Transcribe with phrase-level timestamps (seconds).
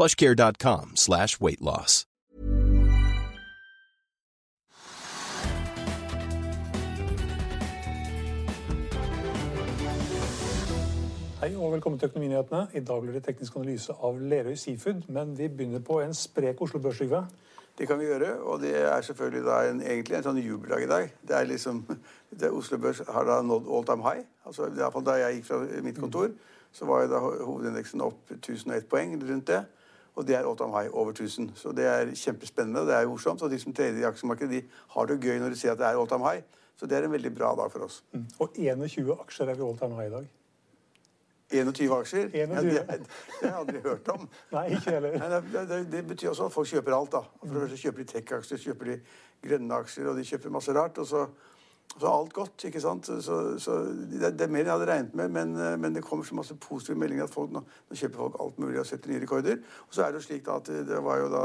[0.00, 2.06] plushcare.com slash weight loss.
[11.40, 12.66] Hei og velkommen til Økonominyhetene.
[12.74, 16.62] I dag blir det teknisk analyse av Lerøy Seafood, men vi begynner på en sprek
[16.64, 17.20] Oslo Børs, Trygve.
[17.78, 20.88] Det kan vi gjøre, og det er selvfølgelig da en, egentlig en sånn jubeldag i
[20.88, 21.12] dag.
[21.28, 21.82] Det er liksom,
[22.40, 24.24] det Oslo Børs har da nådd all time high.
[24.48, 26.32] Altså, fall Da jeg gikk fra mitt kontor,
[26.72, 29.60] så var jo da hovedindeksen opp 1001 poeng rundt det.
[30.20, 31.52] Og det er all time high over 1000.
[31.56, 33.42] Så det er kjempespennende og det er jo morsomt.
[33.42, 35.88] Og de som trener i aksjemarkedet, de har det gøy når de ser at det
[35.88, 36.44] er all time high.
[36.76, 38.02] Så det er en veldig bra dag for oss.
[38.12, 38.28] Mm.
[38.40, 40.28] Og 21 aksjer er vi all time high i dag.
[41.50, 42.28] 21 aksjer?
[42.32, 42.38] 21.
[42.38, 43.08] Ja, det, det,
[43.40, 44.28] har jeg aldri hørt om.
[44.54, 45.16] Nei, ikke heller.
[45.18, 47.12] Nei, det, det, det, betyr også at folk kjøper alt.
[47.16, 47.22] da.
[47.42, 48.98] For det første kjøper de tech-aksjer, kjøper de
[49.48, 51.00] grønne aksjer, og de kjøper masse rart.
[51.02, 51.24] og så
[51.98, 52.64] så alt godt.
[52.64, 53.06] ikke sant?
[53.06, 56.24] Så, så det, det, er mer enn jeg hadde regnet med, men, men, det kommer
[56.24, 59.20] så masse positive meldinger at folk, nå, nå, kjøper folk alt mulig og setter nye
[59.24, 59.60] rekorder.
[59.88, 61.44] Og så er det jo slik da at det var jo da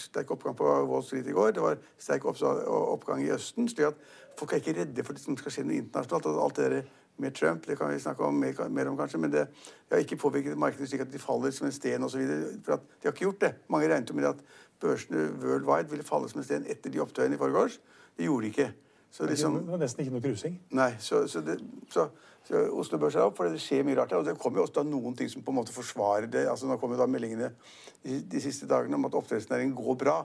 [0.00, 1.54] sterk oppgang på Wall Street i går.
[1.56, 3.68] Det var sterk oppgang i Østen.
[3.68, 4.04] slik at
[4.38, 6.30] folk er ikke redde for det som skal skje noe internasjonalt.
[6.32, 9.18] at alt det der med Trump, det kan vi snakke om mer, mer om kanskje,
[9.18, 12.24] men det, det, har ikke påvirket markedet slik at de faller som en sten osv.
[12.64, 13.52] For at de har ikke gjort det.
[13.68, 14.40] Mange regnet jo med at
[14.82, 17.78] børsene worldwide ville falle som en sten etter de opptøyene i forgårs.
[18.18, 18.72] Det gjorde de ikke.
[19.14, 20.54] Så liksom, det var nesten ikke noe krusing?
[20.74, 20.88] Nei.
[20.98, 21.60] Så, så, det,
[21.92, 22.08] så,
[22.48, 24.24] så, Oslo Børs er opp, for det skjer mye rart her.
[24.24, 26.48] Og det kommer jo også da noen ting som på en måte forsvarer det.
[26.50, 27.52] altså Nå kommer jo da meldingene
[28.02, 30.16] de, de siste dagene om at oppdrettsnæringen går bra.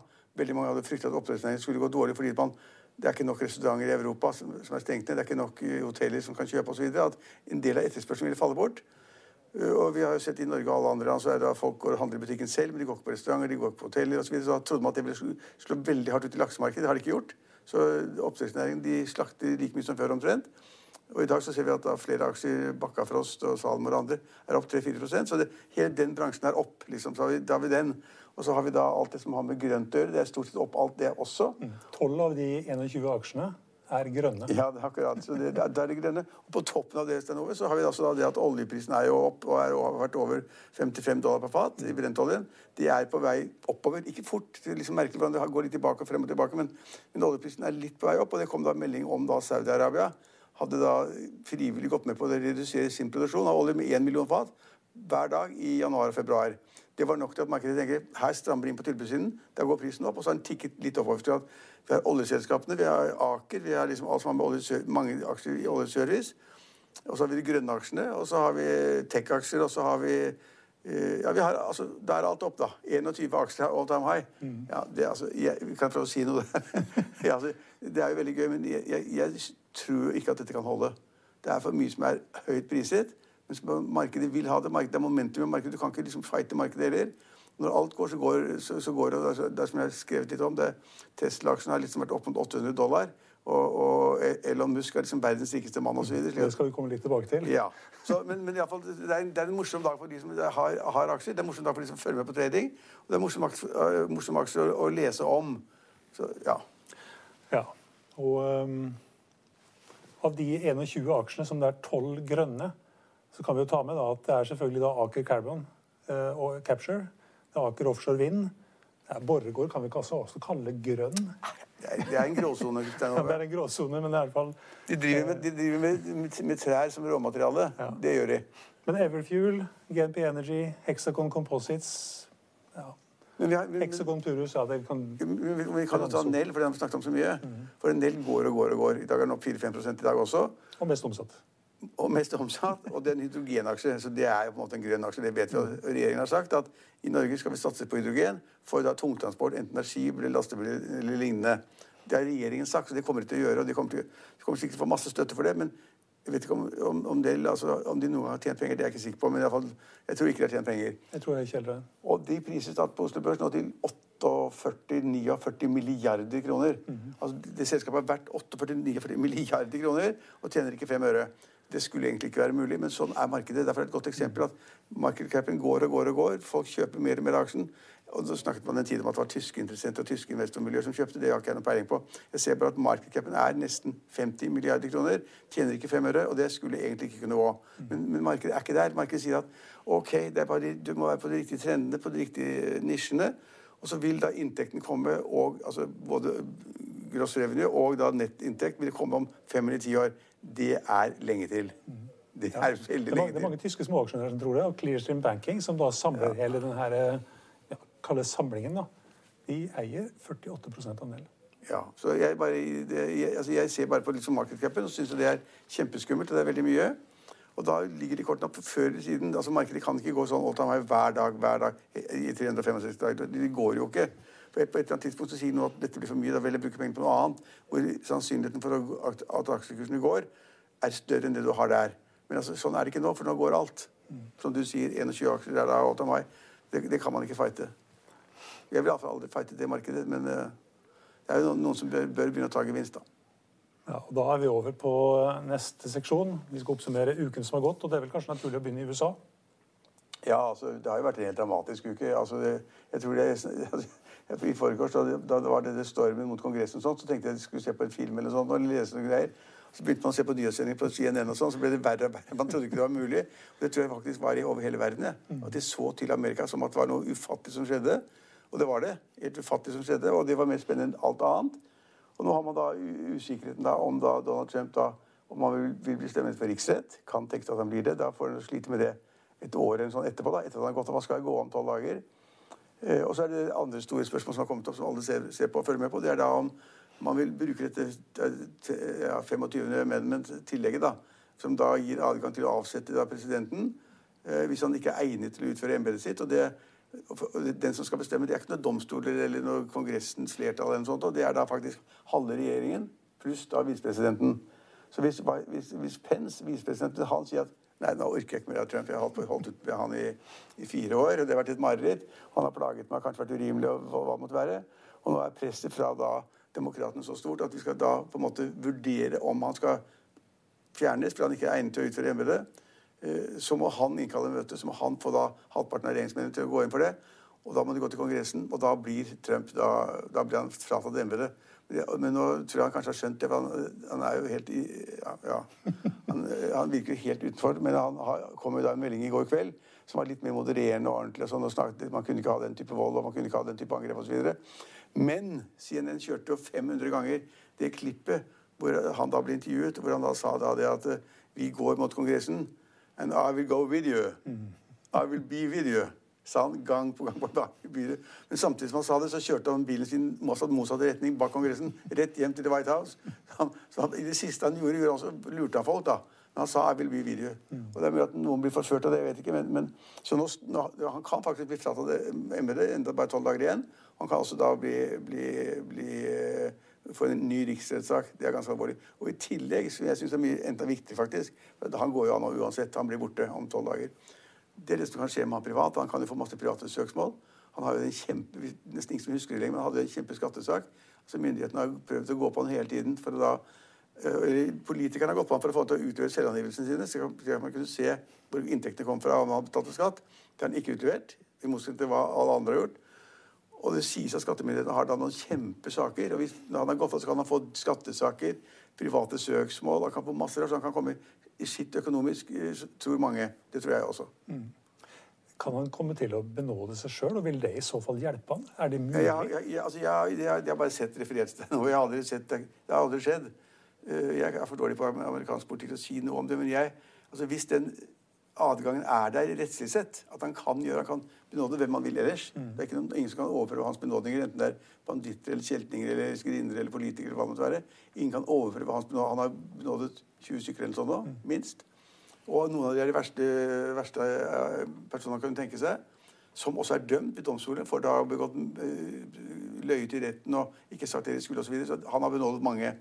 [0.41, 2.55] Veldig mange hadde fryktet at oppdrettsnæringen skulle gå dårlig fordi man
[2.99, 5.15] det er ikke nok restauranter i Europa som, som er stengt ned.
[5.15, 6.89] Det er ikke nok eh, hoteller som kan kjøpe osv.
[6.99, 7.15] At
[7.53, 8.81] en del av etterspørselen vil falle bort.
[9.53, 11.47] Eh, og vi har jo sett i Norge og alle andre land så er det
[11.47, 13.59] at folk går og handler i butikken selv, men de går ikke på restauranter, de
[13.61, 14.33] går ikke på hoteller osv.
[14.33, 16.83] Så, så da trodde man at det ville slå veldig hardt ut i laksemarkedet.
[16.83, 17.37] Det har de ikke gjort.
[17.69, 17.85] Så
[18.25, 20.49] oppdrettsnæringen de slakter like mye som før omtrent.
[21.15, 24.19] Og i dag så ser vi at da flere aksjer, Bakkafrost og Salmor og andre,
[24.45, 25.47] er opp 3-4% Så det,
[25.77, 26.85] hele den bransjen er opp.
[26.87, 27.15] liksom.
[27.17, 27.95] Så har vi, da har vi den.
[28.35, 30.13] Og så har vi da alt det som har med grønt å gjøre.
[30.13, 31.53] Det er stort sett opp alt det også.
[31.59, 31.73] Mm.
[31.97, 33.49] Tolv av de 21 aksjene
[33.97, 34.47] er grønne.
[34.53, 35.21] Ja, det er akkurat.
[35.23, 36.23] Så det, det er det grønne.
[36.45, 39.17] Og på toppen av det over, så har vi altså det at oljeprisen er jo
[39.29, 40.41] opp og har vært over
[40.77, 42.47] 55 dollar per fat i brentoljen.
[42.77, 43.37] De er på vei
[43.71, 44.05] oppover.
[44.09, 44.61] Ikke fort.
[44.63, 46.71] Det er liksom merkelig hvordan det går litt tilbake og frem og tilbake, men,
[47.13, 48.33] men oljeprisen er litt på vei opp.
[48.33, 50.11] Og det kom da melding om da Saudi-Arabia
[50.59, 50.95] hadde da
[51.47, 54.51] frivillig gått med på å redusere sin produksjon av olje med 1 million fat
[55.09, 56.55] hver dag i januar og februar.
[56.99, 59.31] Det var nok til at markedet tenker her strammer inn på tilbudssiden.
[59.57, 60.17] Der går prisen opp.
[60.17, 61.41] Og så har den tikket litt oppover til at
[61.87, 65.61] vi har oljeselskapene, vi har Aker, vi har liksom alt som har med mange aksjer
[65.63, 66.35] i oljeservice.
[67.05, 68.65] Og så har vi de grønne aksjene, og så har vi
[69.09, 70.13] tech-aksjer, og så har vi
[70.83, 72.67] eh, ja, vi har, altså, Der er alt opp, da.
[72.83, 74.25] 21 aksjer all time high.
[74.41, 74.67] Mm.
[74.69, 76.83] Ja, det, altså, jeg, vi kan prøve å si noe der.
[77.23, 80.53] ja, altså, det er jo veldig gøy, men jeg, jeg, jeg, tror ikke at dette
[80.53, 80.91] kan holde.
[81.43, 83.15] Det er for mye som er høyt priset.
[83.49, 84.71] Men markedet vil ha det.
[84.71, 85.73] Markedet er momentum i markedet.
[85.73, 87.11] Du kan ikke liksom fighte markedet heller.
[87.59, 89.23] Når alt går, så går, så, så går det.
[89.27, 90.69] Altså, det er som jeg har skrevet litt om det.
[91.19, 93.09] Tesla-aksjen har liksom vært opp mot 800 dollar.
[93.49, 96.19] Og, og Elon Musk er liksom verdens rikeste mann osv.
[96.35, 97.47] Det skal vi komme litt tilbake til.
[97.49, 97.65] Ja.
[98.03, 100.11] Så, men, men i alle fall, det, er en, det er en morsom dag for
[100.11, 101.33] de som har, har, aksjer.
[101.33, 102.71] Det er en morsom dag for de som følger med på trading.
[103.01, 105.55] Og det er en morsom, uh, morsom aksje å, å, lese om.
[106.15, 106.59] Så, ja.
[107.53, 107.63] ja.
[108.21, 108.37] Og
[108.69, 108.77] um,
[110.23, 112.71] av de 21 aksjene som det er 12 grønne,
[113.35, 115.67] så kan vi jo ta med at det er selvfølgelig da Aker Carbon
[116.09, 117.07] eh, og Capture.
[117.49, 118.49] Det er Aker Offshore Vind.
[119.09, 121.29] Det er Borregaard kan vi ikke også kalle grønn.
[121.79, 122.83] Det er, en gråsone.
[123.01, 124.49] ja, det er en gråsone, men i hvert fall
[124.89, 127.71] De driver med, de driver med, med, trær som råmateriale.
[127.79, 127.89] Ja.
[128.03, 128.39] Det gjør de.
[128.85, 132.29] Men Everfuel, GNP Energy, Hexacon Composites
[132.75, 132.95] ja.
[133.37, 136.51] Men vi har, vi, Hexagon Turus, ja, det kan Vi, vi kan jo ta Nell,
[136.51, 137.37] for det har vi snakket om så mye.
[137.43, 137.61] Mm.
[137.79, 139.03] For Nell går og går og går.
[139.03, 140.41] I dag er den opp 4-5 i dag også.
[140.79, 141.37] Og mest omsatt.
[141.97, 142.87] Og mest omsatt.
[142.91, 143.99] Og det er en hydrogenaksje.
[143.99, 145.23] Så det er jo på en måte en grønn aksje.
[145.23, 145.59] Det vet vi.
[145.59, 146.71] at regjeringen har sagt at
[147.03, 150.33] i Norge skal vi satse på hydrogen for da tungtransport, enten det er skip eller
[150.35, 150.67] lastebil
[150.99, 151.59] eller lignende.
[152.09, 153.63] Det har regjeringen sagt, så det kommer de til å gjøre.
[153.63, 154.03] Og de kommer, til,
[154.37, 155.55] de kommer sikkert til å få masse støtte for det.
[155.57, 155.71] men
[156.25, 158.75] jeg vet ikke om, om, om, det, altså, om, de noen gang har tjent penger,
[158.77, 159.29] det er jeg ikke sikker på.
[159.33, 159.69] Men i alle fall,
[160.09, 160.97] jeg tror ikke de har tjent penger.
[161.13, 161.79] Jeg tror jeg kjeller.
[162.03, 163.71] Og de prises da på Oslo Børs nå til
[164.21, 166.75] 48-49 milliarder kroner.
[166.87, 167.15] Mm -hmm.
[167.21, 171.27] altså, det selskapet har vært 48-49 milliarder kroner og tjener ikke fem øre.
[171.71, 173.65] Det skulle egentlig ikke være mulig, men sånn er markedet.
[173.67, 174.55] Derfor er det et godt eksempel at
[174.89, 176.37] markedscapen går og går og går.
[176.41, 177.69] Folk kjøper mer og mer aksjen.
[178.09, 180.87] Og så snakket man en tid om at det var tyske interessenter og tyske investormiljøer
[180.87, 181.19] som kjøpte.
[181.21, 181.99] Det har ikke jeg noe peiling på.
[182.33, 185.21] Jeg ser bare at markedscapen er nesten 50 milliarder kroner.
[185.53, 187.51] Tjener ikke fem øre, og det skulle egentlig ikke kunne gå.
[187.89, 188.95] Men, men, markedet er ikke der.
[188.97, 189.53] Markedet sier at
[189.85, 190.15] ok,
[190.47, 193.33] bare, du må være på de riktige trendene, på de riktige nisjene.
[193.81, 196.33] Og så vil da inntekten komme, og altså både
[197.13, 200.09] gross revenue og da nettinntekt vil komme om fem eller ti år.
[200.41, 201.71] Det er lenge til.
[202.41, 203.33] Det er veldig lenge til.
[203.33, 206.43] Det er mange tyske småaksjonærer som tror det, og Clearstream Banking, som da samler ja.
[206.43, 207.19] hele denne
[207.71, 208.83] ja, kalles samlingen, da,
[209.47, 211.27] de eier 48% andel.
[211.69, 212.55] Ja, så jeg, bare,
[212.89, 215.37] det, jeg, altså jeg, ser bare på liksom markedscapen og syns det er
[215.69, 216.31] kjempeskummelt.
[216.31, 216.89] og Det er veldig mye.
[217.59, 219.35] Og da ligger de kortene opp før eller siden.
[219.35, 221.81] altså Markedet kan ikke gå sånn all time hver dag hver dag
[222.15, 223.27] i 365 dager.
[223.27, 224.07] De går jo ikke.
[224.67, 226.57] På et eller annet tidspunkt så sier noen at dette blir for mye, da vil
[226.57, 227.49] jeg bruke pengene på noe annet.
[227.69, 228.75] Hvor sannsynligheten for
[229.39, 230.27] at aksjekursene går,
[230.83, 231.95] er større enn det du har der.
[232.29, 233.85] Men altså, sånn er det ikke nå, for nå går alt.
[234.41, 236.41] Som du sier, 21 aksjer er da all time high.
[236.69, 237.69] Det, det kan man ikke fighte.
[238.69, 240.49] Jeg vil iallfall aldri fighte det markedet, men uh,
[241.25, 243.15] det er jo noen som bør, bør begynne å ta gevinst, da.
[243.89, 244.91] Ja, og Da er vi over på
[245.47, 246.35] neste seksjon.
[246.51, 247.83] Vi skal oppsummere uken som har gått.
[247.83, 249.09] og Det er vel kanskje naturlig å begynne i USA?
[250.27, 252.11] Ja, altså, det har jo vært en helt dramatisk uke.
[252.13, 252.51] Altså, det,
[252.93, 253.25] jeg tror det,
[254.29, 257.31] I forgårs, da, da det var det, det stormen mot Kongressen, og sånt, så tenkte
[257.31, 259.31] jeg at jeg skulle se på en film eller sånt, og lese noen greier.
[259.73, 262.09] Så begynte man å se på nyhetssending på CNN, og sånn, så ble det verre
[262.09, 262.37] og verre.
[262.37, 263.23] Man trodde ikke det var mulig.
[263.55, 265.05] Og det tror jeg faktisk var i over hele verden.
[265.09, 265.39] Ja.
[265.45, 267.99] At de så til Amerika som at det var noe ufattelig som skjedde.
[268.49, 268.95] Og det var det.
[269.21, 270.13] Helt ufattelig som skjedde.
[270.13, 271.59] Og det var mer spennende enn alt annet.
[272.17, 272.71] Og nå har man da
[273.13, 274.89] usikkerheten da, om da Donald Trump da,
[275.29, 276.97] om han vil, vil bli stemmet for riksrett.
[277.07, 277.99] Kan tenkes at han blir det.
[278.01, 278.95] Da får han slite med det
[279.45, 280.33] et år eller sånn etterpå.
[280.33, 280.97] da, etter at han har gått av.
[280.97, 282.01] Hva skal gå om tolv dager?
[282.81, 285.27] Eh, og så er det andre store spørsmål som har kommet opp, som alle ser,
[285.31, 285.99] ser på og følger med på.
[285.99, 286.51] Det er da om
[287.01, 289.73] man vil bruke dette ja, 25.
[289.81, 290.93] amendment-tillegget, da,
[291.37, 293.73] som da gir adgang til å avsette da, presidenten
[294.25, 296.21] eh, hvis han ikke er egnet til å utføre embetet sitt.
[296.21, 296.49] og det
[297.61, 300.67] den som skal bestemme, det er ikke noen domstoler eller noe Kongressens flertall.
[300.67, 304.41] eller noe sånt, og Det er da faktisk halve regjeringen pluss da visepresidenten.
[304.89, 307.47] Så hvis, hvis, hvis Pence, visepresidenten, han sier at
[307.79, 308.89] Nei, nå orker jeg ikke mer av Trump.
[308.91, 310.07] Jeg har holdt, ut med han i,
[310.59, 312.01] i, fire år, og det har vært et mareritt.
[312.35, 314.57] Han har plaget meg, kanskje vært urimelig, og hva det måtte være.
[315.05, 316.09] Og nå er presset fra da
[316.55, 319.79] demokratene så stort at vi skal da på en måte vurdere om han skal
[320.75, 322.65] fjernes, for han ikke er egnet til å utføre embetet.
[322.99, 324.59] Eh, så må han innkalle møte.
[324.59, 326.93] Så må han få da halvparten av regjeringsmennene til å gå inn for det.
[327.47, 329.69] Og da må de gå til Kongressen, og da blir Trump da,
[330.11, 331.47] da blir han fratatt embetet.
[331.69, 334.49] Men nå tror jeg han kanskje har skjønt det, for han, han er jo helt
[334.49, 334.61] i
[335.03, 335.11] Ja.
[335.23, 335.41] ja.
[336.09, 336.23] Han,
[336.55, 337.59] han, virker jo helt utenfor.
[337.61, 339.53] Men han har, kom jo da en melding i går kveld
[339.89, 341.25] som var litt mer modererende og ordentlig.
[341.25, 343.41] og sånn, og snakket, Man kunne ikke ha den type vold og man kunne ikke
[343.41, 344.33] ha den type angrep osv.
[344.97, 347.21] Men CNN kjørte jo 500 ganger
[347.59, 348.25] det klippet
[348.59, 351.03] hvor han da ble intervjuet, hvor han da sa da det at eh,
[351.37, 352.47] vi går mot Kongressen.
[352.97, 354.11] And I will go with you.
[354.93, 355.85] I will be with you.
[356.29, 357.17] Sa han gang på gang.
[357.19, 358.05] på dag i byret.
[358.29, 361.33] Men samtidig som han sa det, så kjørte han bilen sin motsatt, motsatt retning bak
[361.33, 361.73] Kongressen.
[361.89, 362.97] Rett hjem til The White House.
[363.39, 365.85] Han, så han, I det siste han gjorde, gjorde han også, lurte han folk.
[365.85, 365.97] da.
[366.33, 367.35] Men han sa 'I will be with you'.
[367.49, 367.65] Mm.
[367.75, 369.31] Og Det er mulig at noen blir forført av det, jeg vet ikke.
[369.31, 373.41] Men, men så nå, nå, han kan faktisk bli fratatt embetet, enda bare tolv dager
[373.41, 373.65] igjen.
[373.99, 375.25] Han kan også da bli, bli,
[375.69, 375.89] bli
[376.89, 378.13] få for en ny riksrettssak.
[378.19, 378.77] Det er ganske alvorlig.
[378.99, 381.33] Og i tillegg, som jeg syns er mye enda viktigere, faktisk
[381.79, 382.75] Han går jo an uansett.
[382.75, 383.89] Han blir borte om tolv dager.
[384.65, 385.77] Det er det som kan skje med han privat.
[385.79, 387.15] Han kan jo få masse private søksmål.
[387.57, 389.93] Han har jo en kjempe, nesten ingen som husker det lenger, men han hadde en
[389.95, 390.69] kjempeskattesak.
[391.09, 393.33] Så myndighetene har prøvd å gå på han hele tiden for å da
[393.99, 396.85] eller Politikerne har gått på han for å få han til å utlevere selvangivelsene sine.
[396.87, 397.97] Så kan man kunne se
[398.31, 399.99] hvor inntektene kom fra om han betalte skatt.
[399.99, 402.77] Det har han ikke utlevert, i motsetning til hva alle andre har gjort.
[403.59, 406.13] Og det sies at skattemyndighetene har da noen kjempesaker.
[406.13, 408.37] og hvis han har gått av, så kan han få skattesaker,
[408.79, 410.95] private søksmål Han kan få masse så han kan komme
[411.39, 413.29] i sitt økonomisk, eh, tror mange.
[413.51, 414.05] Det tror jeg også.
[414.27, 414.47] Mm.
[415.39, 418.35] Kan han komme til å benåde seg sjøl, og vil det i så fall hjelpe
[418.35, 418.47] han?
[418.59, 419.03] Er det mulig?
[419.05, 421.69] Ja, ja, ja, altså, jeg, jeg, jeg, har bare sett referert til noe.
[421.69, 422.41] Jeg har aldri sett det.
[422.67, 423.29] Det har aldri skjedd.
[423.87, 426.39] Eh, jeg er for dårlig på amerikansk politikk til å si noe om det.
[426.39, 426.73] Men jeg,
[427.11, 427.71] altså, hvis den
[428.41, 430.03] adgangen er der rettslig sett.
[430.13, 432.29] At han kan gjøre, han kan benåde hvem han vil ellers.
[432.35, 432.51] Mm.
[432.53, 435.45] Det er ikke noen, ingen som kan overføre hans benådninger, enten det er banditter eller
[435.45, 437.11] kjeltninger eller skrinner eller politikere.
[437.11, 437.61] eller hva det måtte være.
[437.95, 439.09] Ingen kan overføre hans benådninger.
[439.09, 441.15] Han har benådet 20 stykker eller sånn nå, mm.
[441.33, 441.65] minst.
[442.29, 443.29] Og noen av de er de verste,
[443.77, 445.81] verste eh, personene han kan tenke seg.
[446.37, 448.99] Som også er dømt ved domstolen for da å ha begått eh,
[449.69, 451.49] løyet i retten og ikke sagt det de skulle osv.
[451.49, 451.79] Så, videre.
[451.79, 452.73] så han har benådet mange.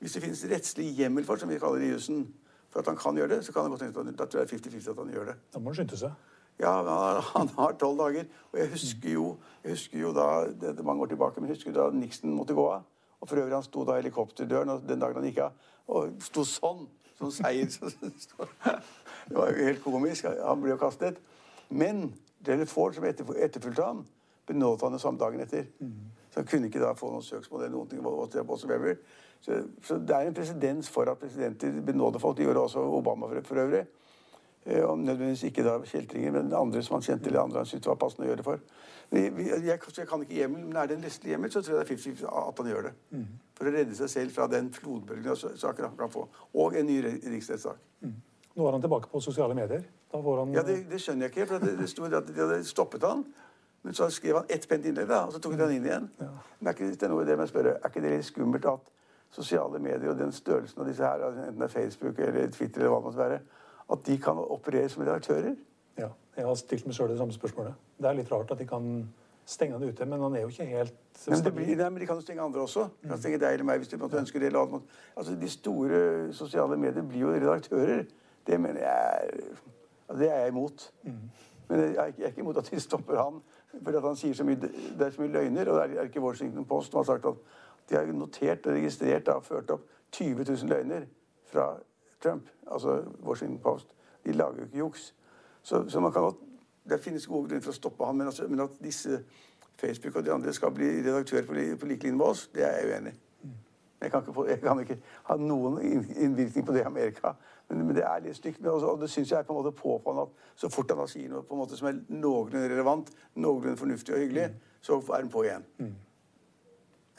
[0.00, 2.26] Hvis det finnes rettslig hjemmel for, som vi kaller det i jussen,
[2.70, 4.90] for at han kan gjøre det, så kan det godt hende at det er 50-50
[4.90, 5.34] at han gjør det.
[5.54, 6.12] Da må han skynde seg.
[6.60, 6.72] Ja,
[7.34, 8.24] han, har tolv dager.
[8.52, 9.26] Og jeg husker jo,
[9.64, 12.54] jeg husker jo da det er mange år tilbake, men jeg husker da Nixon måtte
[12.54, 12.86] gå av.
[13.20, 16.22] Og for øvrig, han sto da i helikopterdøren og den dagen han gikk av, og
[16.24, 16.86] sto sånn.
[17.18, 17.68] Sånn seier.
[19.30, 20.24] Det var jo helt komisk.
[20.40, 21.18] Han ble jo kastet.
[21.68, 22.06] Men
[22.46, 24.00] Jared Ford, som etterf- etterfulgte han,
[24.48, 25.66] benådet han det samme dagen etter.
[26.30, 28.00] Så han kunne ikke da få noen søksmål eller noen ting.
[29.40, 32.36] Så, så det er en presedens for at presidenter benåder folk.
[32.36, 33.86] Det gjorde også Obama for, for øvrig.
[34.64, 37.88] Eh, Om nødvendigvis ikke da kjeltringer, men andre som han kjente eller andre han syntes
[37.88, 38.64] var passende å gjøre det for.
[39.10, 41.78] Vi, vi, jeg, jeg kan ikke hjemmel, men er det en rettslig hjemmel, så tror
[41.78, 42.92] jeg det er 50 at han gjør det.
[43.58, 46.26] For å redde seg selv fra den flodbølgen av saker han kan få.
[46.54, 47.80] Og en ny riksrettssak.
[48.04, 48.14] Mm.
[48.54, 49.82] Nå er han tilbake på sosiale medier.
[50.12, 52.36] Da får han Ja, det, det skjønner jeg ikke, for det, det sto at de
[52.36, 53.24] hadde stoppet han.
[53.82, 56.08] Men så skrev han ett pent innlegg, da, og så tok de han inn igjen.
[56.20, 58.66] Men er ikke det er noe det med å spørre, er ikke det litt skummelt
[58.68, 58.90] at
[59.30, 62.90] sosiale medier og den størrelsen av disse her, enten det er Facebook eller Twitter eller
[62.90, 63.40] hva det måtte være,
[63.92, 65.54] at de kan operere som redaktører?
[65.98, 67.74] Ja, jeg har stilt meg sjøl det samme spørsmålet.
[67.98, 68.86] Det er litt rart at de kan
[69.50, 70.94] stenge han ute, men han er jo ikke helt
[71.26, 72.86] Men, det blir, nei, men de kan jo stenge andre også.
[73.02, 74.46] De kan stenge deg eller meg hvis de måtte ønske det.
[74.46, 74.82] eller annet.
[75.16, 76.00] Altså, De store
[76.32, 78.04] sosiale medier blir jo redaktører.
[78.46, 79.48] Det mener jeg er,
[80.08, 80.92] altså, Det er jeg imot.
[81.68, 83.42] Men jeg er, ikke, jeg er ikke imot at de stopper han.
[83.82, 85.68] Fordi at han sier så mye, Det er så mye løgner.
[85.68, 87.34] Og det er ikke Washington Post som har sagt at
[87.90, 91.06] de har notert og registrert og ført opp 20 000 løgner
[91.52, 91.72] fra
[92.22, 92.48] Trump.
[92.70, 93.94] Altså Washington Post.
[94.26, 95.14] De lager jo ikke juks.
[95.62, 96.32] Så, så man kan
[96.90, 99.20] Det finnes gode grunner for å stoppe han, men, altså, men at disse
[99.78, 102.78] Facebook og de andre skal bli redaktører på, på like linje med oss, det er
[102.80, 103.18] jeg uenig i.
[104.00, 104.96] Jeg kan, ikke jeg kan ikke
[105.28, 105.76] ha noen
[106.16, 107.34] innvirkning på det i Amerika.
[107.68, 108.60] Men, men det er litt stygt.
[108.60, 111.08] Men også, og det syns jeg er på en måte påfallende at så fort han
[111.08, 114.46] sier noe på en måte som er noenlunde relevant, noenlunde fornuftig og hyggelig,
[114.80, 115.66] så er han på igjen.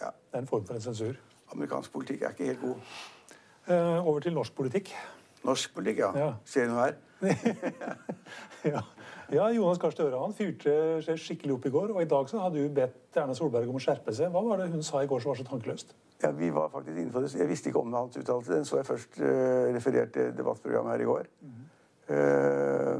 [0.02, 0.12] Ja.
[0.32, 1.18] Det er en form for en sensur.
[1.52, 2.76] Amerikansk politikk er ikke helt god.
[3.68, 4.94] Eh, over til norsk politikk.
[5.46, 6.12] Norsk politikk, ja.
[6.18, 6.34] Ja.
[6.46, 7.00] Ser du noe her?
[8.74, 8.82] ja.
[9.32, 10.74] ja, Jonas Gahr Støre han fyrte
[11.06, 11.94] seg skikkelig opp i går.
[11.96, 14.32] Og i dag så hadde du bedt Erna Solberg om å skjerpe seg.
[14.34, 15.94] Hva var det hun sa i går som var så tankeløst?
[16.22, 17.34] Ja, vi var faktisk innenfor det.
[17.38, 18.54] Jeg visste ikke om hans uttalelse.
[18.54, 21.30] Den så jeg først uh, referert til debattprogrammet her i går.
[22.12, 22.98] Eh,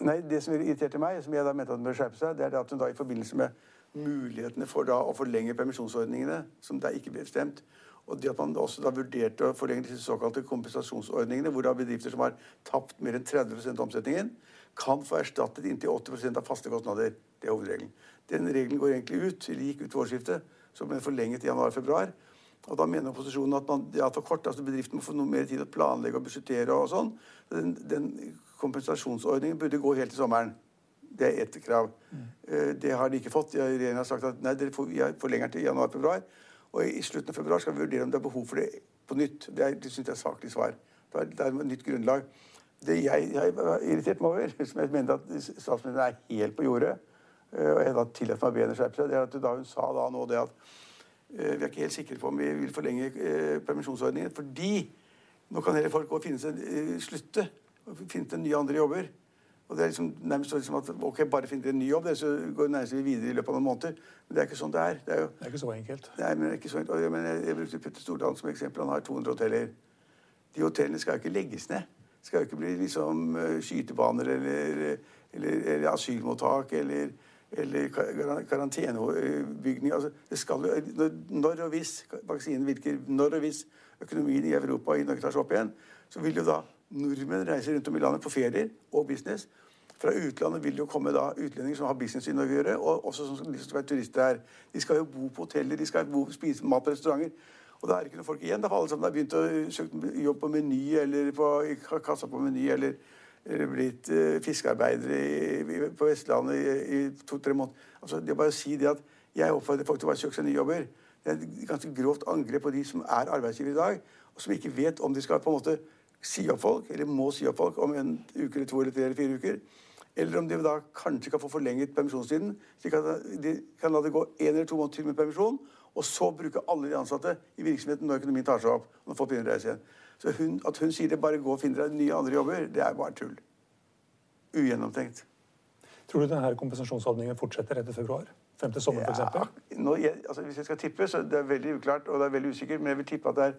[0.00, 2.46] nei, Det som irriterte meg, som jeg da mente at hun bør skjerpe seg, det
[2.46, 3.48] er det at hun da i forbindelse med
[3.94, 7.62] mulighetene for da å forlenge permisjonsordningene, som da ikke ble bestemt,
[8.04, 12.12] og det at man også da vurderte å forlenge disse såkalte kompensasjonsordningene, hvor da bedrifter
[12.12, 12.34] som har
[12.66, 14.34] tapt mer enn 30 av omsetningen,
[14.76, 17.14] kan få erstattet inntil 80% av faste kostnader.
[17.40, 17.92] Det er hovedregelen.
[18.28, 22.12] Den regelen går egentlig ut, eller gikk ut ved årsskiftet, som ble forlenget i januar-februar.
[22.64, 24.46] Og da mener opposisjonen at man, er for kort.
[24.46, 27.12] altså Bedriften må få noe mer tid å planlegge og budsjettere og sånn.
[27.52, 28.10] Den, den
[28.60, 30.54] kompensasjonsordningen burde gå helt til sommeren.
[31.14, 31.90] Det er ett krav.
[32.48, 33.54] Eh, Det har de ikke fått.
[33.54, 36.24] Regjeringen har sagt at nei, dere får, vi forlenger til januar-februar.
[36.74, 38.68] Og i slutten av februar skal vi vurdere om det er behov for det
[39.06, 39.48] på nytt.
[39.54, 40.74] Det, det synes jeg er saklig svar.
[41.12, 42.24] Det er, det er et nytt grunnlag.
[42.84, 46.66] Det jeg, jeg var irritert meg over, som jeg mente at statsministeren er helt på
[46.66, 46.96] jordet,
[47.52, 49.54] eh, og jeg da tillatt meg å be henne skjerpe seg, det er at da
[49.54, 50.52] hun sa da nå det at
[51.38, 53.12] eh, vi er ikke helt sikre på om vi vil forlenge
[53.66, 54.72] permisjonsordningen, fordi
[55.54, 56.58] nå kan heller folk gå og finne seg
[57.04, 57.46] slutte
[57.86, 59.08] og finne seg nye andre jobber.
[59.68, 62.26] Og det er liksom, nærmest liksom at ok, bare dere en ny jobb, det, så
[62.56, 63.94] går næringslivet videre i løpet av noen måneder.
[64.28, 64.98] Men det er ikke sånn det er.
[65.06, 66.10] Det er jo, Det er ikke så enkelt.
[66.18, 67.12] Nei, men det er ikke så enkelt.
[67.12, 68.82] Men jeg, jeg brukte Petter Stordalen som eksempel.
[68.84, 69.68] Han har 200 hoteller.
[70.56, 71.88] De hotellene skal jo ikke legges ned.
[72.20, 74.84] Det skal jo ikke bli liksom eh, skytebaner eller,
[75.32, 77.08] eller, eller asylmottak eller,
[77.52, 77.88] eller
[78.50, 79.92] karantenebygning.
[79.92, 83.66] Altså, det skal jo, når, når og hvis vaksinen virker, når og hvis
[84.00, 85.72] økonomien i Europa og i Norge tar seg opp igjen,
[86.08, 86.60] så vil jo da
[86.90, 89.48] nordmenn reiser rundt om i landet på ferier og business.
[89.98, 92.76] Fra utlandet vil det jo komme da utlendinger som har business i Norge å gjøre,
[92.78, 94.40] og også som skal være turister her.
[94.72, 97.30] De skal jo bo på hoteller, de skal bo, spise mat på restauranter.
[97.80, 98.62] Og da er det ikke noen folk igjen.
[98.62, 101.48] Da har alle sammen begynt å søke jobb på Meny eller på,
[102.04, 102.94] kassa på Meny eller,
[103.44, 107.90] eller blitt uh, fiskearbeidere på Vestlandet i, i to-tre måneder.
[108.00, 109.02] Altså, det er bare å si det at
[109.36, 110.86] jeg oppfordrer folk til å bare søke seg nye jobber.
[111.24, 114.00] Det er et ganske grovt angrep på de som er arbeidsgivere i dag,
[114.34, 115.76] og som ikke vet om de skal på en måte
[116.24, 119.04] si opp folk, eller må si opp folk om en uke eller to eller tre
[119.08, 119.58] eller fire uker.
[120.16, 124.12] Eller om de da kanskje kan få forlenget permisjonstiden, slik at de kan la det
[124.14, 125.58] gå en eller to måneder til med permisjon,
[125.94, 128.86] og så bruke alle de ansatte i virksomheten når økonomien tar seg opp.
[129.06, 129.82] når folk begynner å reise igjen.
[130.18, 132.82] Så hun, At hun sier det bare gå og finn deg nye andre jobber, det
[132.82, 133.36] er bare tull.
[134.54, 135.24] Ugjennomtenkt.
[136.08, 138.24] Tror du denne kompensasjonsordningen fortsetter etter februar?
[138.56, 140.26] Frem til sommeren, Ja, f.eks.?
[140.28, 142.80] altså, hvis jeg skal tippe, så det er veldig uklart og det er veldig usikkert,
[142.80, 143.54] men jeg vil tippe at det er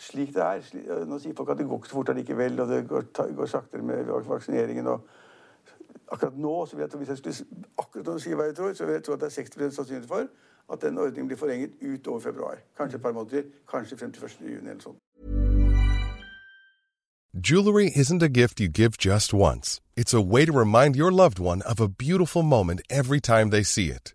[0.00, 0.60] slik det er.
[0.64, 3.50] Slik, nå sier folk at det går ikke så fort allikevel, og det går, går
[3.50, 4.86] saktere med vaksineringen.
[4.86, 5.00] og
[6.12, 8.84] akkurat nå, så vil jeg Hvis jeg skulle akkurat nå si hva jeg tror, så
[8.84, 10.26] vil jeg tro at det er 60 sannsynlighet for
[10.72, 12.56] at den ordningen blir forlenget utover februar.
[12.78, 14.40] Kanskje et par måneder, kanskje frem til 1.
[14.40, 14.98] juni eller sånt.
[17.34, 19.80] Jewelry isn't a gift you give just once.
[19.96, 23.62] It's a way to remind your loved one of a beautiful moment every time they
[23.62, 24.14] see it.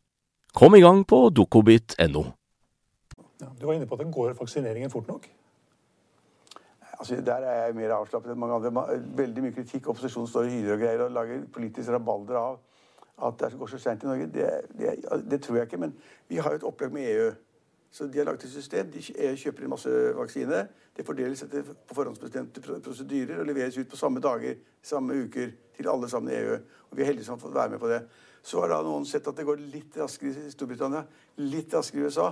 [0.53, 2.23] Kom i gang på dokobit.no.
[3.39, 5.29] Ja, du var inne på at det går vaksineringen fort nok?
[6.99, 8.97] Altså, der er jeg mer avslappet enn mange andre.
[9.17, 9.87] Veldig mye kritikk.
[9.89, 12.59] Opposisjonen står i hyler og greier og lager politisk rabalder av
[13.27, 14.27] at det går så seint i Norge.
[14.33, 14.91] Det, det,
[15.31, 15.79] det, tror jeg ikke.
[15.81, 15.95] Men
[16.27, 17.31] vi har jo et opplegg med EU.
[17.91, 18.91] Så de har lagt et system.
[18.91, 20.65] De EU kjøper inn masse vaksine.
[20.97, 25.89] Det fordeles etter på forhåndsbestemte prosedyrer og leveres ut på samme dager, samme uker, til
[25.89, 26.59] alle sammen i EU.
[26.91, 28.01] Og vi er heldige som har fått være med på det.
[28.43, 31.03] Så har da noen sett at det går litt raskere i Storbritannia,
[31.45, 32.31] litt raskere i USA.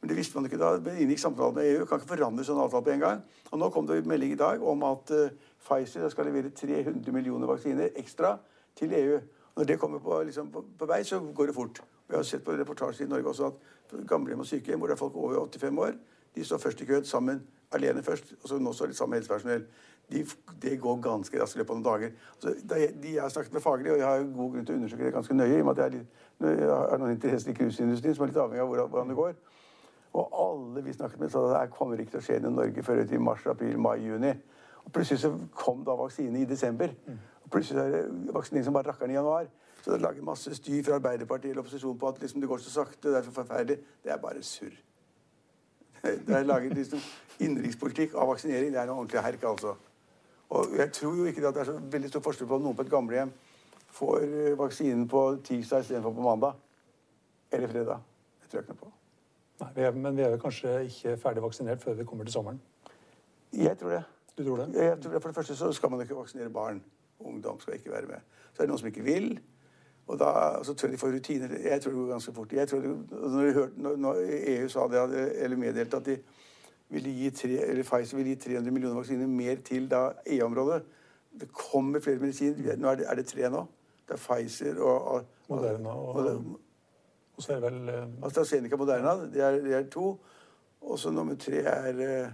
[0.00, 1.86] Men det visste man ikke da det inngikk samtale med EU.
[1.88, 3.24] Kan ikke forandre sånn avtale på en gang.
[3.50, 5.32] Og nå kom det en melding i dag om at uh,
[5.64, 8.36] Pfizer skal levere 300 millioner vaksiner ekstra
[8.78, 9.18] til EU.
[9.58, 11.82] Når det kommer på, liksom, på, på, vei, så går det fort.
[12.06, 15.00] Vi har sett på reportasjer i Norge også at gamlehjem og sykehjem hvor det er
[15.02, 15.98] folk over 85 år,
[16.34, 19.18] de står først i køen sammen alene først, og så nå står de sammen med
[19.18, 19.66] helsepersonell
[20.12, 20.26] de,
[20.62, 22.12] det går ganske raskt i løpet av noen dager.
[22.34, 22.54] Altså,
[23.02, 25.12] de jeg har snakket med faglig, og jeg har god grunn til å undersøke det
[25.12, 28.24] ganske nøye, i og med at jeg, litt, jeg har noen interesser i cruiseindustrien som
[28.24, 29.36] er litt avhengig av hvordan, det går.
[30.18, 32.58] Og alle vi snakket med, sa at det kommer ikke til å skje noe i
[32.62, 34.32] Norge før i mars, april, mai, juni.
[34.86, 36.96] Og plutselig så kom da vaksine i desember.
[37.44, 39.52] Og plutselig er det vaksinering som bare rakkeren i januar.
[39.84, 42.78] Så det lager masse styr fra Arbeiderpartiet eller opposisjonen på at liksom, det går så
[42.80, 43.82] sakte, det er så forferdelig.
[44.04, 44.87] Det er bare surr.
[46.02, 47.02] Det er laget liksom,
[47.40, 48.72] innenrikspolitikk av vaksinering.
[48.72, 49.74] Det er noe ordentlig herk, altså.
[50.48, 52.76] Og jeg tror jo ikke at det er så veldig stor forskjell på om noen
[52.76, 53.32] på et gamlehjem
[53.98, 56.52] får eh, vaksinen på tirsdag istedenfor på mandag.
[57.50, 57.98] Eller fredag.
[58.42, 58.92] Det tror jeg ikke noe på.
[59.58, 62.32] Nei, vi er, Men vi er jo kanskje ikke ferdig vaksinert før vi kommer til
[62.32, 62.60] sommeren?
[63.52, 64.02] Jeg tror det.
[64.38, 64.68] Du tror det?
[64.76, 65.22] Jeg tror det.
[65.22, 66.82] For det første så skal man ikke vaksinere barn.
[67.18, 68.36] Ungdom skal ikke være med.
[68.52, 69.32] Så er det noen som ikke vil.
[70.08, 70.32] Og da
[70.64, 71.54] så tror jeg de får rutiner.
[71.70, 72.52] Jeg tror det går ganske fort.
[72.52, 74.20] Jeg tror det, når, hørte, når, når
[74.54, 76.16] EU sa det, eller meddelte at de
[76.88, 80.82] ville gi tre, eller Pfizer vil gi 300 millioner vaksiner mer til da EU-området.
[81.40, 82.76] Det kommer flere medisiner.
[82.76, 83.66] Nå er det, er det, tre nå.
[84.08, 86.58] Det er Pfizer og, og Moderna og, og,
[87.36, 89.12] og så er det vel uh, AstraZeneca Moderna.
[89.34, 90.18] Det er, det er to.
[90.80, 92.32] Og så nummer tre er uh,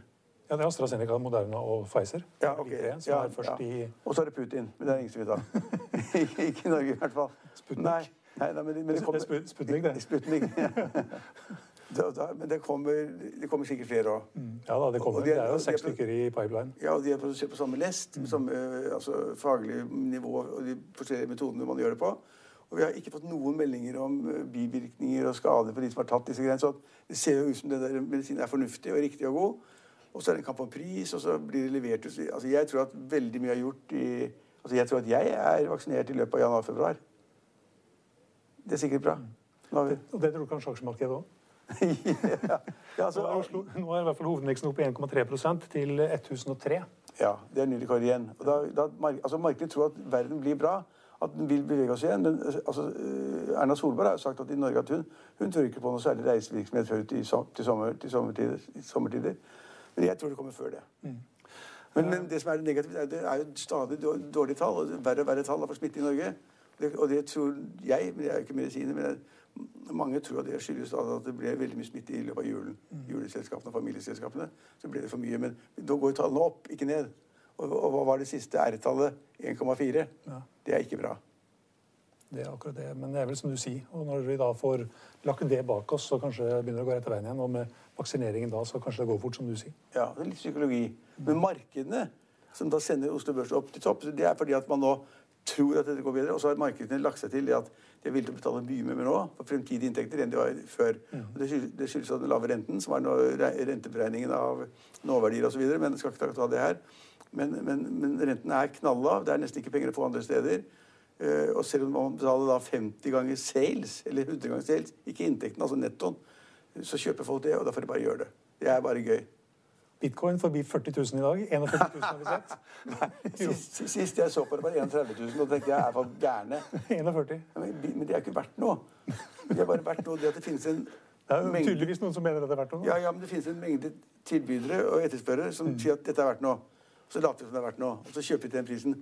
[0.50, 2.20] ja, det er AstraZeneca, Moderna og Pfizer.
[2.42, 2.68] Ja, ok.
[2.68, 3.22] Tre, ja,
[3.60, 3.88] ja.
[4.04, 4.70] Og så er det Putin.
[4.78, 5.40] Men det er ingen som vil ta.
[6.48, 7.31] ikke i Norge, i hvert fall.
[7.55, 7.85] Sputnik.
[7.85, 8.00] Nei,
[8.40, 9.46] nei, nei men, men det kommer...
[9.46, 10.03] Sputnik, det.
[10.09, 10.70] Sputnik, ja.
[11.94, 12.92] Da, da, men det kommer,
[13.40, 14.22] det kommer, sikkert flere òg.
[14.35, 14.55] Mm.
[14.66, 15.20] Ja da, det kommer.
[15.22, 16.72] De er, det er jo seks stykker i pipeline.
[16.83, 18.62] Ja, og de er produsert på samme lest, med samme
[18.96, 22.11] altså, faglig nivå og de forskjellige metodene man gjør det på.
[22.70, 26.00] Og vi har ikke fått noen meldinger om eh, bivirkninger og skader på de som
[26.03, 26.59] har tatt disse greiene.
[26.59, 26.72] Så
[27.07, 29.68] det ser jo ut som den der medisinen er fornuftig og riktig og god.
[30.14, 32.66] Og så er det en kamp om pris, og så blir det levert Altså, jeg
[32.70, 34.09] tror at veldig mye er gjort i
[34.64, 36.96] Altså, jeg tror at jeg er vaksinert i løpet av januar-februar.
[38.64, 39.18] Det er sikkert bra.
[39.72, 41.24] Og det tror du kanskje aksjemarkedet òg?
[42.48, 42.59] ja.
[42.98, 43.22] ja altså,
[43.53, 46.81] nå, er nå, er i hvert fall hovedindeksen opp 1,3% til 1003.
[47.20, 48.31] Ja, det er ny rekord igjen.
[48.38, 50.83] Og da, da, altså, markedet tror at verden blir bra,
[51.22, 52.22] at den vil bevege oss igjen.
[52.22, 55.05] Men altså, eh, Erna Solberg har sagt at i Norge at hun,
[55.38, 59.35] hun tror ikke på noe særlig reisevirksomhet før til, sommer, til sommertider, sommertider,
[59.96, 60.81] Men jeg tror det kommer før det.
[61.03, 61.20] Mm.
[61.94, 63.98] Men, men det som er negativt, er, det er jo stadig
[64.35, 64.80] dårlige tall.
[64.83, 66.35] og Verre og verre tall for smitte i Norge.
[66.80, 67.54] Det, og det tror
[67.87, 69.18] jeg, men jeg er jo ikke medisiner, men jeg,
[69.90, 72.78] mange tror at det skyldes at det ble veldig mye smitte i løpet av julen.
[73.11, 74.48] Juleselskapene og familieselskapene.
[74.83, 75.38] Så ble det for mye.
[75.38, 77.12] Men da går tallene opp, ikke ned.
[77.59, 79.14] Og, og hva var det siste R-tallet?
[79.38, 80.07] 1,4.
[80.66, 81.14] Det er ikke bra.
[82.35, 82.88] Det er akkurat det.
[82.99, 83.83] Men det er vel som du sier.
[83.94, 84.85] Og når vi da får
[85.29, 87.40] lagt det bak oss, så kanskje det begynner å gå rett veien igjen.
[87.44, 89.75] Og med vaksineringen da, så kanskje det går fort, som du sier.
[89.94, 90.83] Ja, det er litt psykologi.
[91.18, 92.07] Men markedene,
[92.55, 94.94] som da sender Oslo Børs opp til topp, det er fordi at man nå
[95.44, 96.35] tror at dette går bedre.
[96.35, 97.66] Og så har markedene lagt seg til det at
[98.05, 100.55] de er villige til å betale mye mer nå for fremtidige inntekter enn de var
[100.68, 100.99] før.
[101.20, 101.49] Og det
[101.90, 104.62] skyldes, den lave renten, som er nå re- renteberegningen av
[105.09, 105.61] nåverdier osv.
[105.81, 106.79] Men jeg skal ikke ta det her.
[107.35, 109.25] Men, men, men renten er knallav.
[109.27, 110.64] Det er nesten ikke penger å få andre steder.
[111.20, 115.24] Eh, og selv om man betaler da 50 ganger sales, eller 100 ganger sales, ikke
[115.29, 116.16] inntekten, altså nettoen,
[116.83, 118.29] så kjøper folk det, og da får de bare gjøre det.
[118.61, 119.20] Det er bare gøy.
[120.00, 121.44] Bitcoin forbi 40 000 i dag.
[121.53, 122.59] 41 000 har vi sett.
[123.38, 126.11] Sist, sist- sist jeg så på det, var 31 000, og tenkte jeg er for
[126.20, 126.59] gærne.
[126.90, 127.40] 41.
[127.55, 128.74] Ja, Men, men det er ikke verdt noe.
[129.48, 132.12] Det er bare verdt noe det at det finnes en Det er mengde tydeligvis noen
[132.12, 132.85] som mener at det er verdt noe.
[132.85, 133.92] ja, ja, men det finnes en mengde
[134.29, 136.59] tilbydere og etterspørrere som sier at dette er verdt noe.
[137.09, 138.98] Så later vi som det er verdt noe, og så kjøper vi til den prisen.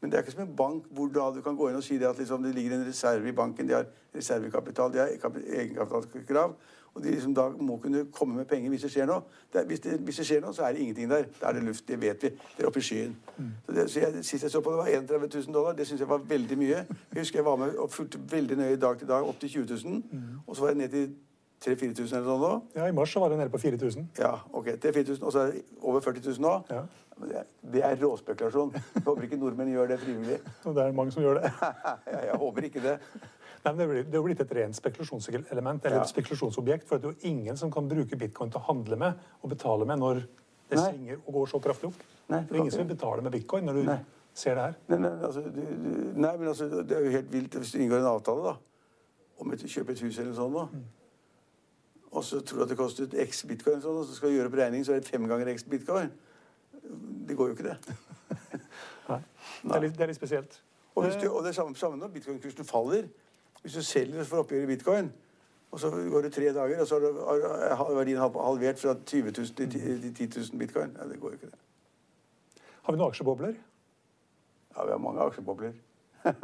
[0.00, 1.98] Men det er ikke som en bank hvor da du kan gå inn og si
[1.98, 3.66] det at liksom det ligger en reserve i banken.
[3.68, 6.54] De har reservekapital, de har kapi- egenkapitalkrav.
[6.94, 9.20] Og de liksom da må kunne komme med penger hvis det skjer noe.
[9.52, 11.26] Det er, hvis, det, hvis det skjer noe, så er det ingenting der.
[11.40, 11.84] Da er det luft.
[11.88, 12.28] Det vet vi.
[12.56, 13.12] Det er oppe i skyen.
[13.66, 15.72] Så, det, så jeg, Sist jeg så på det, var 31 000 dollar.
[15.78, 16.80] Det syns jeg var veldig mye.
[17.12, 19.78] Jeg husker jeg var med og fulgte veldig nøye dag til dag opp til 20
[19.84, 20.02] 000.
[20.46, 21.14] Og så var jeg ned til
[21.64, 22.50] 3000-4000 eller sånn nå.
[22.78, 24.08] Ja, I mars så var det nede på 4000.
[24.18, 24.68] Ja, ok.
[24.82, 26.52] 3000, og så er det over 40 000 nå.
[26.70, 26.82] Ja.
[27.18, 28.70] Det er, råspekulasjon.
[28.94, 30.38] Jeg håper ikke nordmenn gjør det frivillig.
[30.68, 31.50] Og det er mange som gjør det.
[32.28, 32.96] Jeg håper ikke det.
[33.64, 36.02] Nei, det er jo blitt et rent spekulasjonselement, eller Ja.
[36.04, 36.86] et spekulasjonsobjekt.
[36.88, 39.88] For det er jo ingen som kan bruke bitcoin til å handle med og betale
[39.88, 40.20] med når
[40.68, 40.84] det Nei.
[40.92, 41.98] svinger og går så kraftig opp.
[42.28, 43.98] Nei, det er ingen som vil betale med bitcoin når du Nei.
[44.36, 44.78] ser det her.
[44.92, 47.80] Nei, men, altså, du, du, nei, men altså, det er jo helt vilt hvis du
[47.82, 48.54] inngår en avtale da,
[49.42, 50.54] om å kjøpe et hus eller noe sånt.
[50.54, 50.84] Da.
[52.08, 54.48] Og så tror du at det koster x bitcoin, sånn, og så skal du gjøre
[54.52, 56.12] opp regning så er det fem ganger x bitcoin.
[57.28, 57.96] Det går jo ikke, det.
[59.10, 59.20] Nei.
[59.62, 60.60] Det, er litt, det er litt spesielt.
[60.94, 63.08] Og, du, og det er samme, samme når bitcoin-kursen faller.
[63.62, 65.10] Hvis du selger for oppgjør i bitcoin,
[65.70, 66.98] og så går det tre dager, og så
[67.80, 70.96] har verdien halvert fra 20 000 til 10 til 10 000 bitcoin.
[70.96, 72.62] Ja, det går jo ikke, det.
[72.82, 73.58] Har vi noen aksjebobler?
[74.76, 75.72] Ja, vi har mange aksjebobler.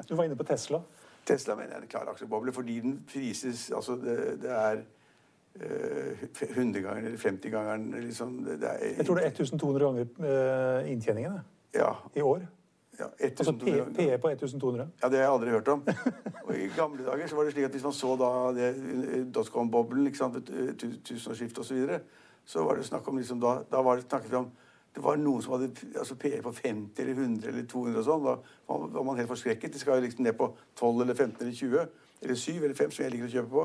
[0.09, 0.83] Du var inne på Tesla.
[1.27, 4.83] Tesla mener jeg er en klar aksjeboble, fordi den prises Altså, det, det er
[5.61, 6.25] eh,
[6.57, 10.93] 100 ganger eller 50 ganger liksom, det, det Jeg tror det er 1200 ganger eh,
[10.93, 11.39] inntjeningen
[11.75, 11.93] Ja.
[12.15, 12.47] i år.
[12.99, 14.89] ja Altså 1200 P- PE på 1200.
[15.03, 15.83] Ja, det har jeg aldri hørt om.
[16.45, 19.25] Og I gamle dager så var det slik at hvis man så da det eh,
[19.35, 22.01] dotcom-boblen, tusenårsskiftet osv., så, videre,
[22.47, 24.51] så var det snakk om liksom da, da var det snakket om
[24.95, 28.27] det var noen som hadde altså PE på 50 eller 100 eller 200 og sånn.
[28.29, 29.73] Da var man helt forskrekket.
[29.75, 30.47] De skal jo liksom ned på
[30.79, 31.81] 12 eller 15 eller 20
[32.23, 33.65] eller 7 eller 5, som jeg liker å kjøpe på.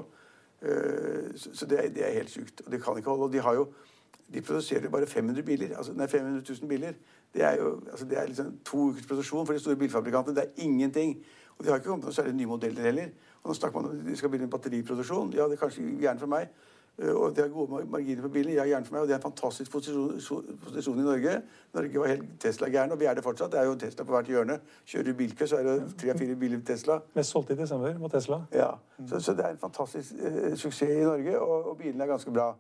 [0.62, 2.62] Eh, Så, det, er, det er helt sjukt.
[2.66, 3.24] Og det kan ikke holde.
[3.24, 3.68] Og de har jo
[4.34, 5.78] de produserer jo bare 500 biler.
[5.78, 6.94] altså nei, 500 000 biler.
[7.34, 10.36] Det er jo altså det er liksom to ukers produksjon for de store bilfabrikantene.
[10.36, 11.24] Det er ingenting.
[11.58, 13.10] Og de har ikke kommet noen særlig nye modeller heller.
[13.44, 15.34] Og nå snakker man om de skal begynne med batteriproduksjon.
[15.34, 16.50] Ja, det er kanskje gjerne for meg.
[17.02, 18.54] Eh, Og det har gode marginer på bilen.
[18.54, 19.02] Jeg er gjerne for meg.
[19.02, 21.42] Og det er en fantastisk posisjon, posisjon i Norge.
[21.74, 23.52] Norge var helt Tesla-gæren, og vi er det fortsatt.
[23.52, 24.60] Det er jo Tesla på hvert hjørne.
[24.86, 27.00] Kjører du bilkø, så er det tre av fire biler Tesla.
[27.16, 28.42] Mest solgt i desember var Tesla.
[28.54, 28.72] Ja,
[29.08, 32.32] så, så det er en fantastisk eh, suksess i Norge, og, og bilene er ganske
[32.32, 32.52] bra.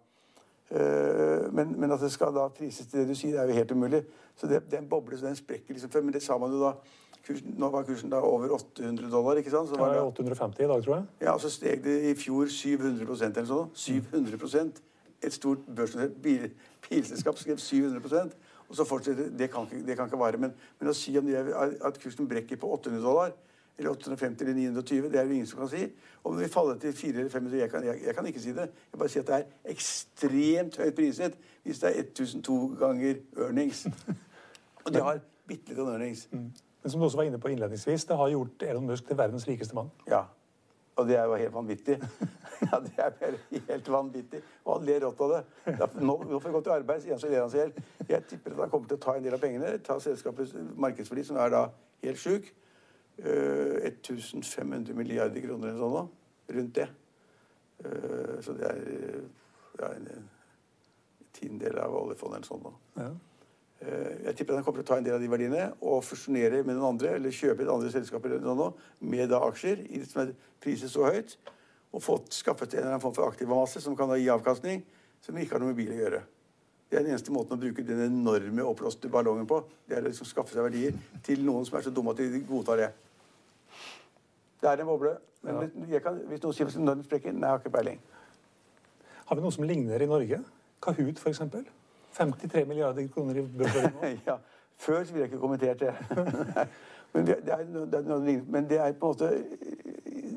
[0.71, 3.59] Eh, men, men at det skal da prises til det du sier, det er jo
[3.61, 4.03] helt umulig.
[4.37, 6.05] Så det, det er en boble, så den sprekker liksom før.
[6.05, 6.73] Men det sa man jo da
[7.25, 9.69] kursen, Nå var kursen da over 800 dollar, ikke sant?
[9.69, 11.05] Så Det var det, 850 i dag, tror jeg.
[11.21, 13.73] ja, og så steg det i fjor 700% eller sånn.
[13.75, 14.85] 700%
[15.19, 16.45] Et stort børsnotert bil,
[16.89, 18.37] bilselskap skrev 700%
[18.69, 19.49] og så fortsetter det.
[19.51, 20.37] Kan ikke, det kan ikke vare.
[20.37, 21.49] Men, men å si om de er,
[21.85, 23.33] at kursen brekker på 800 dollar
[23.79, 25.83] eller 850 eller 920, det er jo ingen som kan si.
[26.23, 28.55] Om det vil falle til 400 eller 500, jeg kan, jeg, jeg kan ikke si
[28.55, 28.69] det.
[28.91, 33.85] Jeg bare sier at det er ekstremt høyt priset hvis det er 1002 ganger earnings.
[34.85, 36.27] Og de har bitte litt earnings.
[36.31, 39.47] Men som du også var inne på innledningsvis, det har gjort Elon Musk til verdens
[39.47, 39.91] rikeste mann.
[40.07, 40.23] Ja.
[40.99, 41.95] Og det er jo helt vanvittig.
[42.67, 43.37] ja, det er bare
[43.69, 44.41] helt vanvittig.
[44.65, 45.43] Og han ler rått av det.
[46.01, 47.91] Nå, nå får jeg gå til arbeid, sier han, så ler han seg i hjel.
[48.09, 51.23] Jeg tipper at han kommer til å ta en del av pengene, ta selskapets markedsverdi,
[51.29, 51.61] som er da
[52.03, 52.49] helt sjuk.
[53.19, 56.05] Eh, 1500 milliarder kroner eller sånn da,
[56.55, 56.85] Rundt det.
[57.83, 59.25] Eh, så det er eh,
[59.79, 60.29] ja, en, en
[61.35, 62.71] tiendedel av oljefondet eller sånn da.
[63.01, 63.09] Ja.
[63.79, 66.01] Eh, Jeg tipper at han kommer til å ta en del av de verdiene og
[66.07, 68.37] fusjonere med den andre, eller kjøpe et andre selskaper
[68.99, 71.37] med da aksjer i det som er priset så høyt,
[71.91, 74.83] og fått skaffet en eller annen form for aktiva masse som kan da gi avkastning,
[75.23, 76.23] som ikke har noe med bil å gjøre.
[76.89, 79.59] Det er den eneste måten å bruke den enorme oppblåste ballongen på.
[79.85, 82.41] Det er å liksom skaffe seg verdier til noen som er så dumme at de
[82.49, 82.87] godtar det.
[84.61, 85.15] Det er en boble.
[85.41, 87.99] Men jeg kan, hvis noen sier når den sprekker Nei, jeg har ikke peiling.
[89.29, 90.41] Har vi noe som ligner i Norge?
[90.83, 91.41] Kahoot, f.eks.
[92.17, 94.13] 53 milliarder kroner i børsverdi nå.
[94.29, 94.39] ja.
[94.79, 95.93] Før så ville jeg ikke kommentert det.
[97.13, 99.29] men, det, er, det er men det er på en måte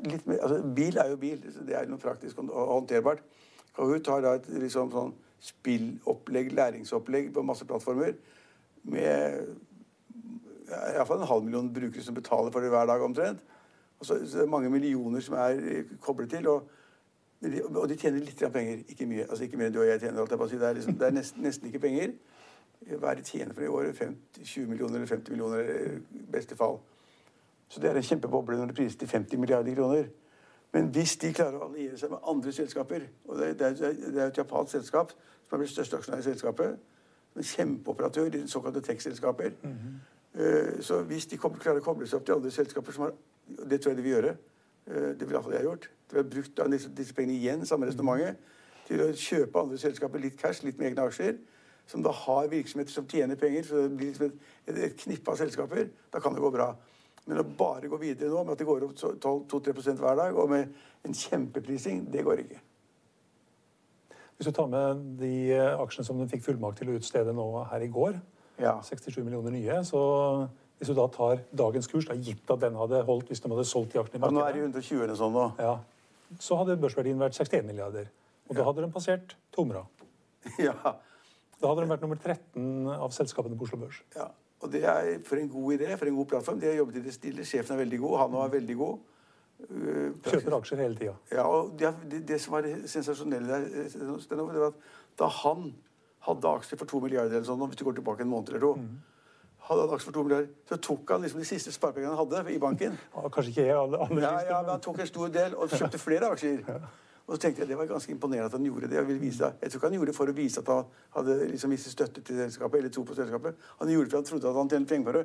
[0.03, 1.43] litt mer altså, Bil er jo bil.
[1.51, 3.23] så Det er noe praktisk og og håndterbart.
[3.75, 8.13] Kahoot har da et liksom sånn spillopplegg, læringsopplegg på masse plattformer
[8.83, 9.47] med
[10.73, 13.41] iallfall en halv million brukere som betaler for det hver dag omtrent.
[14.03, 16.47] Og så, så det er mange millioner som er eh, koblet til.
[16.51, 16.67] Og,
[17.75, 18.81] og de tjener litt penger.
[18.91, 19.23] Ikke mye.
[19.29, 20.27] altså ikke mer enn du og jeg tjener.
[20.27, 20.57] jeg si.
[20.59, 22.11] Det er, liksom, det er nesten, nesten ikke penger.
[22.99, 23.95] Hva er det de tjener for i året?
[23.95, 25.71] 50, 20 millioner eller 50 millioner
[26.19, 26.81] i beste fall.
[27.71, 30.09] Så det er en kjempeboble når det prises til 50 milliarder kroner.
[30.73, 34.27] Men hvis de klarer å alliere seg med andre selskaper og Det, er, det er
[34.27, 35.13] et japansk selskap
[35.47, 36.79] som er blitt største aksjonær i selskapet.
[37.37, 39.53] En kjempeoperatør i såkalte tech-selskaper.
[40.35, 43.13] Eh, Så hvis de kommer, klarer å koble seg opp til andre selskaper som har
[43.69, 44.35] Det tror jeg de vil gjøre.
[44.87, 45.89] Eh, Det vil iallfall jeg gjort.
[46.09, 46.61] De har brukt
[46.97, 48.37] disse, pengene igjen, samme resonnementet,
[48.87, 51.37] til å kjøpe andre selskaper litt cash, litt med egne aksjer.
[51.87, 53.63] Som da har virksomheter som tjener penger.
[53.63, 54.35] Så det blir liksom et,
[54.67, 55.89] et, et knippe av selskaper.
[56.11, 56.69] Da kan det gå bra.
[57.25, 60.49] Men å bare gå videre nå med at det går opp 2-3% hver dag, og
[60.51, 60.73] med
[61.07, 62.59] en kjempeprising, det går ikke.
[64.35, 67.85] Hvis du tar med de aksjene som du fikk fullmakt til å utstede nå her
[67.85, 68.19] i går,
[68.59, 68.75] Ja.
[68.85, 69.99] 67 millioner nye, så
[70.79, 73.65] hvis du da tar dagens kurs, da, gitt at den hadde holdt hvis de hadde
[73.69, 75.47] solgt de aksjene i Ja, nå er det markedet, 120 eller sånn nå.
[75.59, 75.73] ja,
[76.41, 78.07] så hadde børsverdien vært 61 milliarder.
[78.49, 79.85] Og da hadde den passert Tomra.
[80.59, 80.73] Ja.
[81.61, 84.01] Da hadde den vært nummer 13 av selskapene på Oslo Børs.
[84.17, 84.31] ja.
[84.63, 86.59] Og det er for en god idé, for en god plattform.
[86.59, 87.43] De har jobbet i det stille.
[87.43, 88.13] Sjefen er veldig god.
[88.21, 89.01] Han er veldig god.
[89.63, 91.15] Uh, Kjøper aksjer hele tida.
[91.35, 94.85] Ja, og det, det, det som var sensasjonelle der, eh, det var at
[95.19, 95.67] da han
[96.29, 98.71] hadde aksjer for to milliarder eller sånn, hvis du går tilbake en måned eller to,
[99.67, 102.51] hadde han aksjer for to milliarder, så tok han liksom de siste sparepengene han hadde
[102.53, 102.97] i banken.
[103.15, 105.99] Ja, kanskje ikke alle, alle Ja, ja, men- han tok en stor del og kjøpte
[106.01, 106.63] flere aksjer.
[107.23, 108.97] Og så tenkte jeg det var ganske imponerende at han gjorde det.
[108.97, 110.83] Jeg, ville vise, jeg tror ikke han gjorde det for å vise at han
[111.15, 113.55] hadde liksom vist støtte til selskapet, eller tro på selskapet.
[113.79, 115.23] Han gjorde det fordi han trodde at han tjente penger på det.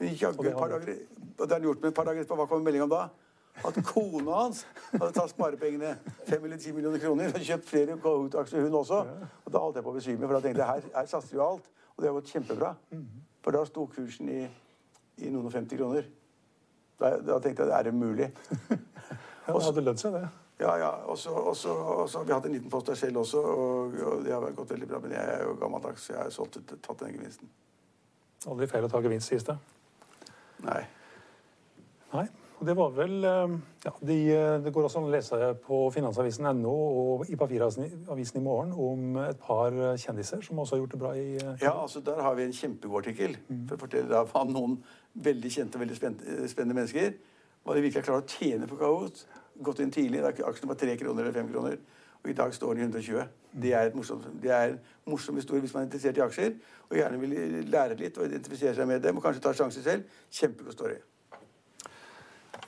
[0.00, 0.98] Men jaggu det et par dager
[1.40, 2.36] og det han gjort med et par dager etterpå.
[2.36, 3.08] Hva kom meldinga om da?
[3.64, 4.60] At kona hans
[4.92, 5.94] hadde tatt sparepengene,
[6.28, 9.00] fem eller ti millioner kroner, og kjøpt flere Kahoot-aksjer, hun også.
[9.46, 11.46] Og da holdt jeg på å besvime, for da tenkte jeg her, her satser jo
[11.48, 11.66] alt.
[11.96, 12.74] Og det har gått kjempebra.
[13.44, 14.40] For da sto kursen i,
[15.24, 16.08] i noen og 50 kroner.
[17.00, 18.30] Da, da tenkte jeg er det mulig?
[19.50, 20.28] Ja, det hadde lønt seg, det.
[20.60, 20.90] Ja, ja.
[21.10, 24.44] Og så har vi hatt en liten post der selv også, og, og det har
[24.54, 25.00] gått veldig bra.
[25.02, 27.50] Men jeg er jo gammeldags, så jeg har solgt ut, tatt den gevinsten.
[28.46, 29.56] Aldri feil å ta gevinst, sies det.
[30.68, 30.84] Nei.
[32.12, 32.28] Nei.
[32.60, 33.52] Det var vel eh,
[33.86, 38.42] ja, de, eh, Det går også an å lese på finansavisen.no og i papiravisen i
[38.44, 42.02] morgen om et par kjendiser som også har gjort det bra i eh, Ja, altså
[42.04, 44.76] Der har vi en kjempegod artikkel for å fortelle deg hva noen
[45.14, 47.14] veldig kjente og veldig spennende, mennesker.
[47.64, 49.24] Hva de virkelig har klart å tjene på Kahoot.
[49.64, 50.20] Gått inn tidlig.
[50.20, 51.78] da Aksjen var tre kroner eller fem kroner.
[52.20, 53.30] Og i dag står den i 120.
[53.64, 56.52] Det er, et morsomt, det er en morsom historie hvis man er interessert i aksjer
[56.90, 60.20] og gjerne vil lære litt og identifisere seg med dem og kanskje ta sjanser selv.
[60.28, 61.00] Kjempegod story.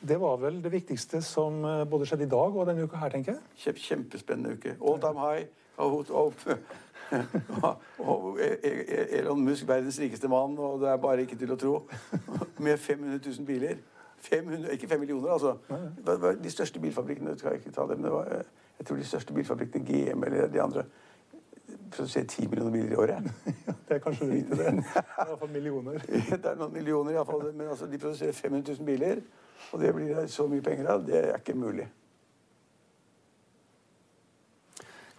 [0.08, 3.12] Det var vel det viktigste som eh, både skjedde i dag og denne uka her,
[3.14, 3.76] tenker jeg.
[3.86, 4.76] Kjempespennende uke.
[4.80, 5.44] All time high.
[8.40, 11.74] E- Elon Musk, verdens rikeste mann, og det er bare ikke til å tro.
[12.58, 13.76] Med 500 000 biler.
[14.22, 15.56] 500, ikke 5 millioner, altså.
[16.06, 18.44] Det var De største bilfabrikkene skal jeg ikke ta det, men det var, eh,
[18.78, 20.84] jeg tror de største bilfabrikkene, GM eller de andre,
[21.90, 23.32] produserer 10 millioner biler i året.
[23.88, 24.84] Det er kanskje det viktige, det.
[24.84, 25.98] Det er i millioner.
[26.42, 29.20] Det er noen millioner iallfall, men altså, de produserer 500 000 biler.
[29.72, 31.04] Og det blir det så mye penger av.
[31.06, 31.86] Det er ikke mulig.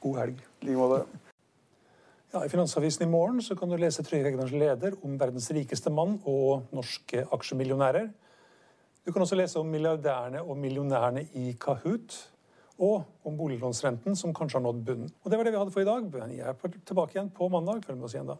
[0.04, 0.42] God helg.
[0.62, 1.06] I like måte.
[2.34, 5.92] Ja, I Finansavisen i morgen så kan du lese Trygve Hegnars leder om verdens rikeste
[5.94, 8.10] mann og norske aksjemillionærer.
[9.06, 12.16] Du kan også lese om milliardærene og millionærene i Kahoot.
[12.82, 15.12] Og om boliglånsrenten, som kanskje har nådd bunnen.
[15.24, 16.10] Og Det var det vi hadde for i dag.
[16.34, 17.86] Jeg er tilbake igjen på mandag.
[17.86, 18.40] Følg med oss igjen da.